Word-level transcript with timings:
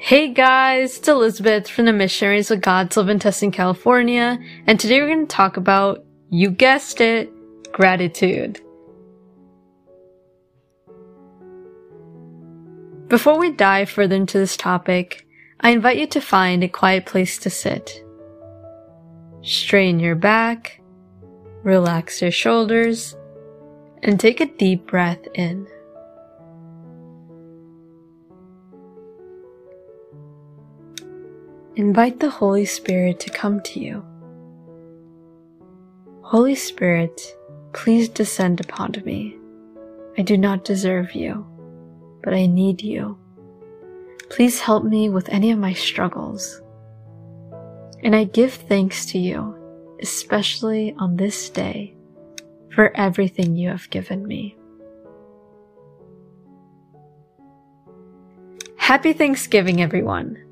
Hey 0.00 0.32
guys, 0.32 0.98
it's 0.98 1.08
Elizabeth 1.08 1.68
from 1.68 1.86
the 1.86 1.92
Missionaries 1.92 2.52
of 2.52 2.60
God's 2.60 2.96
Love 2.96 3.08
in 3.08 3.18
California, 3.50 4.38
and 4.64 4.78
today 4.78 5.00
we're 5.00 5.08
going 5.08 5.26
to 5.26 5.36
talk 5.36 5.56
about, 5.56 6.04
you 6.30 6.50
guessed 6.50 7.00
it, 7.00 7.28
gratitude. 7.72 8.60
Before 13.08 13.40
we 13.40 13.50
dive 13.50 13.90
further 13.90 14.14
into 14.14 14.38
this 14.38 14.56
topic, 14.56 15.26
I 15.60 15.70
invite 15.70 15.98
you 15.98 16.06
to 16.06 16.20
find 16.20 16.62
a 16.62 16.68
quiet 16.68 17.04
place 17.04 17.36
to 17.38 17.50
sit. 17.50 18.04
Strain 19.42 19.98
your 19.98 20.14
back, 20.14 20.80
relax 21.64 22.22
your 22.22 22.30
shoulders, 22.30 23.16
and 24.04 24.20
take 24.20 24.40
a 24.40 24.46
deep 24.46 24.86
breath 24.86 25.26
in. 25.34 25.66
Invite 31.78 32.18
the 32.18 32.28
Holy 32.28 32.64
Spirit 32.64 33.20
to 33.20 33.30
come 33.30 33.60
to 33.60 33.78
you. 33.78 34.04
Holy 36.22 36.56
Spirit, 36.56 37.36
please 37.72 38.08
descend 38.08 38.58
upon 38.58 39.00
me. 39.04 39.38
I 40.18 40.22
do 40.22 40.36
not 40.36 40.64
deserve 40.64 41.14
you, 41.14 41.46
but 42.24 42.34
I 42.34 42.46
need 42.46 42.82
you. 42.82 43.16
Please 44.28 44.58
help 44.58 44.82
me 44.82 45.08
with 45.08 45.28
any 45.28 45.52
of 45.52 45.60
my 45.60 45.72
struggles. 45.72 46.60
And 48.02 48.16
I 48.16 48.24
give 48.24 48.54
thanks 48.54 49.06
to 49.12 49.18
you, 49.20 49.54
especially 50.02 50.96
on 50.98 51.14
this 51.14 51.48
day, 51.48 51.94
for 52.74 52.90
everything 52.96 53.54
you 53.54 53.68
have 53.68 53.88
given 53.90 54.26
me. 54.26 54.56
Happy 58.78 59.12
Thanksgiving, 59.12 59.80
everyone! 59.80 60.47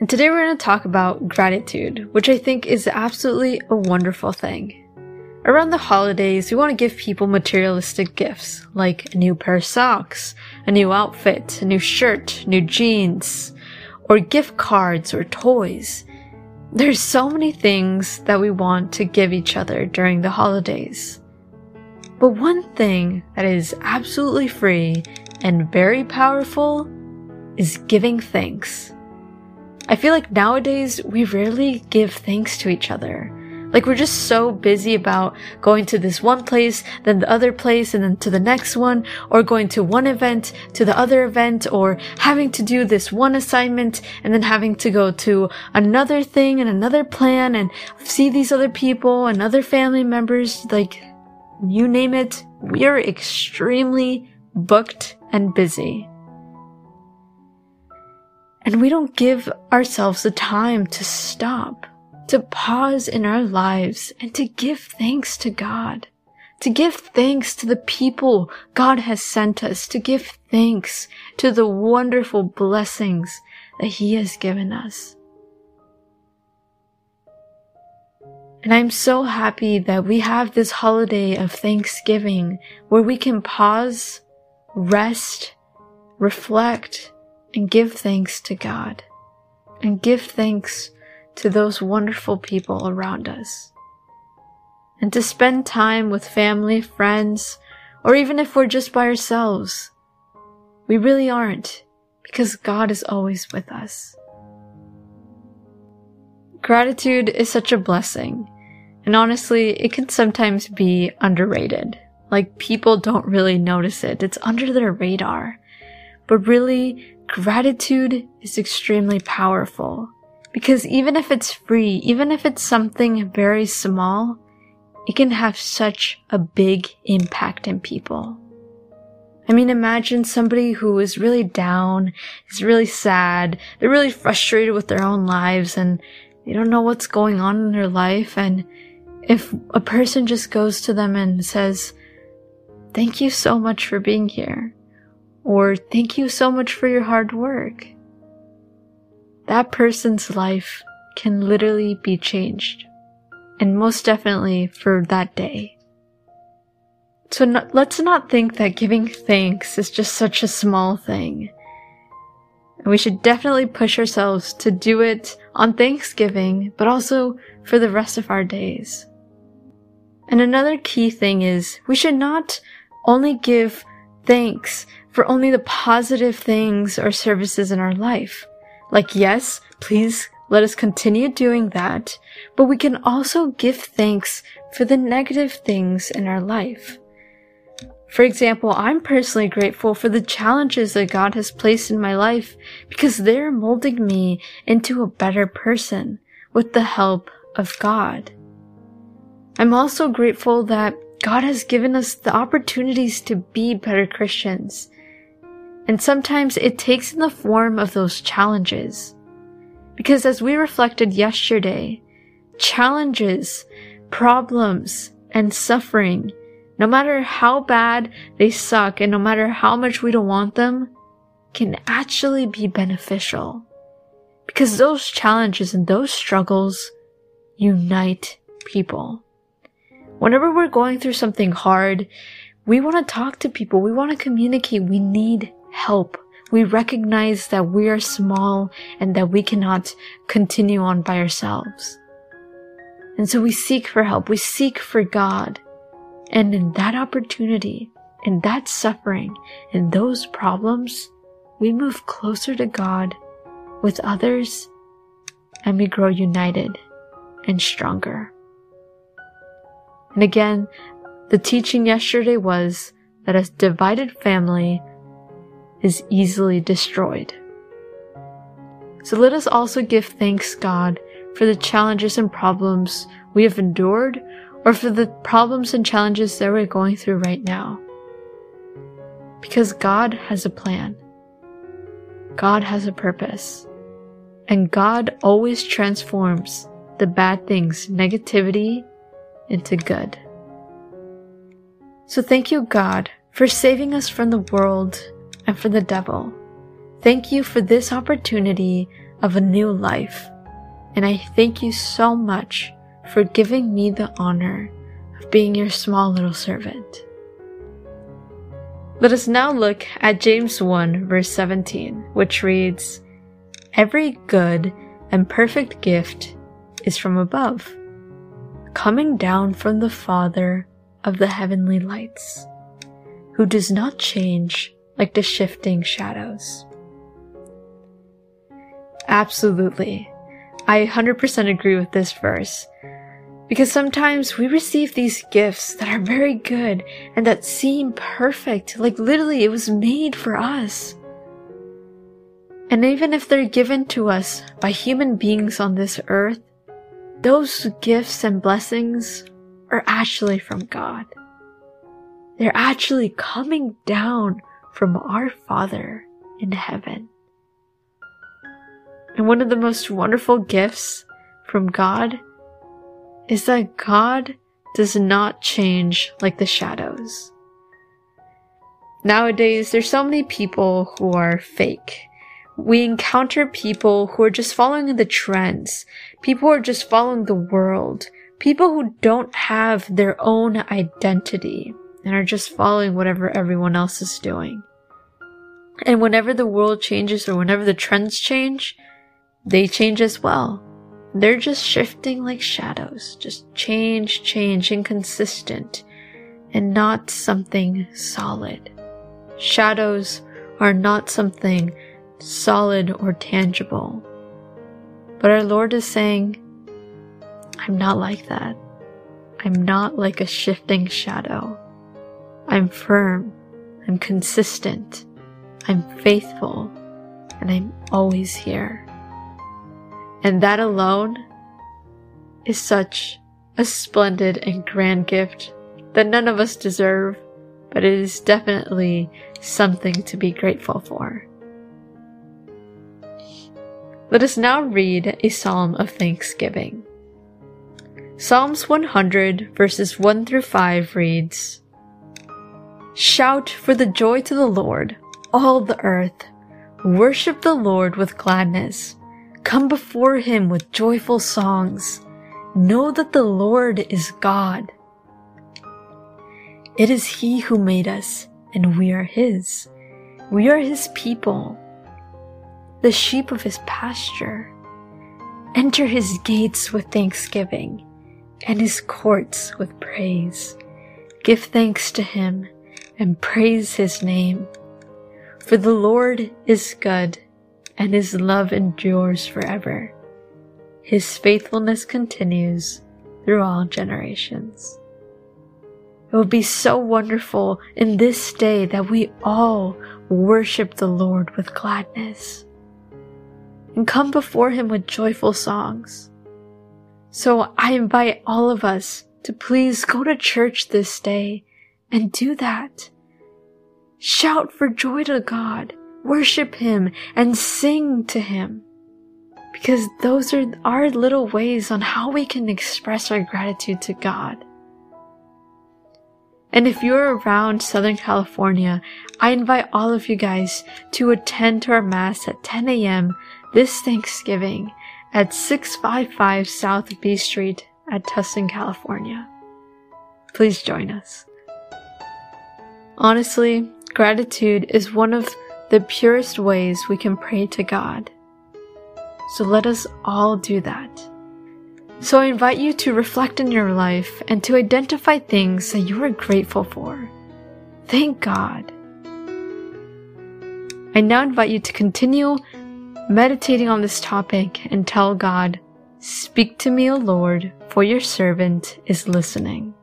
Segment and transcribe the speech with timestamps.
[0.00, 4.32] And today we're going to talk about gratitude, which I think is absolutely a wonderful
[4.32, 4.88] thing.
[5.44, 9.64] Around the holidays, we want to give people materialistic gifts, like a new pair of
[9.64, 10.34] socks,
[10.66, 13.52] a new outfit, a new shirt, new jeans,
[14.08, 16.06] or gift cards or toys.
[16.72, 21.20] There's so many things that we want to give each other during the holidays.
[22.18, 25.02] But one thing that is absolutely free
[25.42, 26.88] and very powerful
[27.58, 28.94] is giving thanks.
[29.90, 33.36] I feel like nowadays we rarely give thanks to each other.
[33.72, 37.92] Like we're just so busy about going to this one place, then the other place,
[37.92, 41.66] and then to the next one, or going to one event to the other event,
[41.72, 46.60] or having to do this one assignment and then having to go to another thing
[46.60, 47.70] and another plan and
[48.04, 51.02] see these other people and other family members, like
[51.66, 52.44] you name it.
[52.60, 56.09] We are extremely booked and busy.
[58.62, 61.86] And we don't give ourselves the time to stop,
[62.28, 66.08] to pause in our lives and to give thanks to God,
[66.60, 71.66] to give thanks to the people God has sent us, to give thanks to the
[71.66, 73.40] wonderful blessings
[73.80, 75.16] that He has given us.
[78.62, 82.58] And I'm so happy that we have this holiday of Thanksgiving
[82.90, 84.20] where we can pause,
[84.74, 85.54] rest,
[86.18, 87.12] reflect,
[87.54, 89.02] and give thanks to God
[89.82, 90.90] and give thanks
[91.36, 93.72] to those wonderful people around us.
[95.00, 97.58] And to spend time with family, friends,
[98.04, 99.90] or even if we're just by ourselves,
[100.86, 101.84] we really aren't
[102.22, 104.14] because God is always with us.
[106.62, 108.46] Gratitude is such a blessing,
[109.06, 111.98] and honestly, it can sometimes be underrated.
[112.30, 114.22] Like people don't really notice it.
[114.22, 115.59] It's under their radar.
[116.30, 120.08] But really, gratitude is extremely powerful.
[120.52, 124.38] Because even if it's free, even if it's something very small,
[125.08, 128.38] it can have such a big impact in people.
[129.48, 132.12] I mean, imagine somebody who is really down,
[132.48, 136.00] is really sad, they're really frustrated with their own lives and
[136.46, 138.38] they don't know what's going on in their life.
[138.38, 138.64] And
[139.24, 141.92] if a person just goes to them and says,
[142.94, 144.76] thank you so much for being here
[145.44, 147.86] or thank you so much for your hard work.
[149.46, 150.82] That person's life
[151.16, 152.84] can literally be changed.
[153.58, 155.76] And most definitely for that day.
[157.30, 161.50] So no, let's not think that giving thanks is just such a small thing.
[162.86, 168.16] we should definitely push ourselves to do it on Thanksgiving, but also for the rest
[168.16, 169.06] of our days.
[170.28, 172.60] And another key thing is we should not
[173.06, 173.84] only give
[174.30, 178.46] thanks for only the positive things or services in our life.
[178.92, 182.16] Like, yes, please let us continue doing that,
[182.54, 186.96] but we can also give thanks for the negative things in our life.
[188.08, 192.56] For example, I'm personally grateful for the challenges that God has placed in my life
[192.88, 196.20] because they're molding me into a better person
[196.52, 198.30] with the help of God.
[199.58, 204.90] I'm also grateful that God has given us the opportunities to be better Christians
[205.90, 209.16] and sometimes it takes in the form of those challenges.
[209.96, 212.00] Because as we reflected yesterday,
[212.58, 213.64] challenges,
[214.10, 216.30] problems, and suffering,
[216.78, 220.88] no matter how bad they suck and no matter how much we don't want them,
[221.54, 223.60] can actually be beneficial.
[224.46, 226.90] Because those challenges and those struggles
[227.56, 229.24] unite people.
[230.20, 232.06] Whenever we're going through something hard,
[232.66, 233.80] we want to talk to people.
[233.80, 234.82] We want to communicate.
[234.82, 236.18] We need help.
[236.52, 238.70] We recognize that we are small
[239.00, 239.94] and that we cannot
[240.28, 241.98] continue on by ourselves.
[243.16, 244.28] And so we seek for help.
[244.28, 245.58] We seek for God.
[246.30, 247.90] And in that opportunity,
[248.24, 249.34] in that suffering,
[249.72, 251.08] in those problems,
[251.60, 253.14] we move closer to God
[253.80, 254.68] with others
[255.64, 256.76] and we grow united
[257.46, 258.30] and stronger.
[260.14, 260.66] And again,
[261.28, 262.92] the teaching yesterday was
[263.24, 264.82] that a divided family
[265.82, 267.32] is easily destroyed.
[269.02, 271.00] So let us also give thanks, God,
[271.34, 274.20] for the challenges and problems we have endured
[274.64, 277.80] or for the problems and challenges that we're going through right now.
[279.40, 280.96] Because God has a plan.
[282.36, 283.66] God has a purpose.
[284.48, 286.68] And God always transforms
[286.98, 288.84] the bad things, negativity,
[289.50, 290.18] into good.
[292.06, 295.00] So thank you, God, for saving us from the world
[295.46, 296.32] and from the devil.
[297.02, 298.88] Thank you for this opportunity
[299.22, 300.26] of a new life.
[300.96, 302.72] And I thank you so much
[303.12, 304.70] for giving me the honor
[305.20, 307.04] of being your small little servant.
[309.00, 313.00] Let us now look at James 1 verse 17, which reads,
[313.74, 314.72] Every good
[315.10, 316.36] and perfect gift
[316.84, 317.74] is from above,
[318.74, 320.66] coming down from the Father
[321.04, 322.46] of the heavenly lights,
[323.34, 326.66] who does not change like the shifting shadows.
[329.08, 330.10] Absolutely.
[330.68, 332.66] I 100% agree with this verse.
[333.48, 336.84] Because sometimes we receive these gifts that are very good
[337.16, 340.94] and that seem perfect, like literally it was made for us.
[342.70, 346.38] And even if they're given to us by human beings on this earth,
[347.22, 349.24] those gifts and blessings
[349.70, 351.04] are actually from God.
[352.38, 354.40] They're actually coming down
[354.72, 356.04] from our Father
[356.40, 357.08] in heaven.
[359.16, 361.04] And one of the most wonderful gifts
[361.46, 362.18] from God
[363.28, 364.34] is that God
[364.74, 367.32] does not change like the shadows.
[369.04, 372.06] Nowadays, there's so many people who are fake.
[372.64, 375.86] We encounter people who are just following the trends,
[376.22, 378.06] people who are just following the world,
[378.38, 381.74] people who don't have their own identity
[382.04, 384.62] and are just following whatever everyone else is doing.
[385.86, 388.76] And whenever the world changes or whenever the trends change,
[389.46, 390.62] they change as well.
[391.14, 395.82] They're just shifting like shadows, just change, change, inconsistent,
[396.52, 398.70] and not something solid.
[399.38, 400.22] Shadows
[400.60, 401.72] are not something
[402.22, 404.04] solid or tangible.
[405.18, 406.36] But our Lord is saying,
[407.58, 408.56] I'm not like that.
[409.44, 411.58] I'm not like a shifting shadow.
[412.48, 413.32] I'm firm.
[413.86, 415.04] I'm consistent.
[415.68, 416.70] I'm faithful.
[417.40, 418.86] And I'm always here.
[420.22, 421.16] And that alone
[422.44, 423.18] is such
[423.56, 425.52] a splendid and grand gift
[425.94, 427.16] that none of us deserve,
[427.70, 431.26] but it is definitely something to be grateful for.
[434.10, 436.82] Let us now read a psalm of thanksgiving.
[438.16, 441.60] Psalms 100 verses 1 through 5 reads,
[442.94, 444.96] Shout for the joy to the Lord,
[445.32, 446.24] all the earth.
[446.84, 448.96] Worship the Lord with gladness.
[449.44, 452.00] Come before him with joyful songs.
[452.56, 454.72] Know that the Lord is God.
[456.76, 459.68] It is he who made us, and we are his.
[460.32, 461.56] We are his people,
[462.82, 464.52] the sheep of his pasture.
[465.54, 467.86] Enter his gates with thanksgiving,
[468.46, 470.56] and his courts with praise.
[471.24, 472.48] Give thanks to him,
[472.98, 474.46] and praise his name.
[475.40, 477.18] For the Lord is good
[477.80, 479.92] and his love endures forever.
[480.82, 482.82] His faithfulness continues
[483.24, 484.78] through all generations.
[486.12, 489.76] It would be so wonderful in this day that we all
[490.10, 492.44] worship the Lord with gladness
[493.76, 496.10] and come before him with joyful songs.
[497.10, 501.44] So I invite all of us to please go to church this day
[501.90, 502.90] and do that.
[503.98, 505.74] Shout for joy to God
[506.04, 508.62] worship Him, and sing to Him.
[509.52, 514.44] Because those are our little ways on how we can express our gratitude to God.
[516.52, 518.80] And if you're around Southern California,
[519.20, 523.16] I invite all of you guys to attend to our Mass at 10 a.m.
[523.52, 524.72] this Thanksgiving
[525.12, 529.28] at 655 South B Street at Tustin, California.
[530.34, 531.26] Please join us.
[532.98, 535.28] Honestly, gratitude is one of
[535.70, 538.10] the purest ways we can pray to God.
[539.36, 540.90] So let us all do that.
[542.00, 546.02] So I invite you to reflect in your life and to identify things that you
[546.02, 547.08] are grateful for.
[547.88, 548.72] Thank God.
[550.94, 552.38] I now invite you to continue
[553.10, 555.58] meditating on this topic and tell God,
[555.98, 559.74] Speak to me, O Lord, for your servant is listening.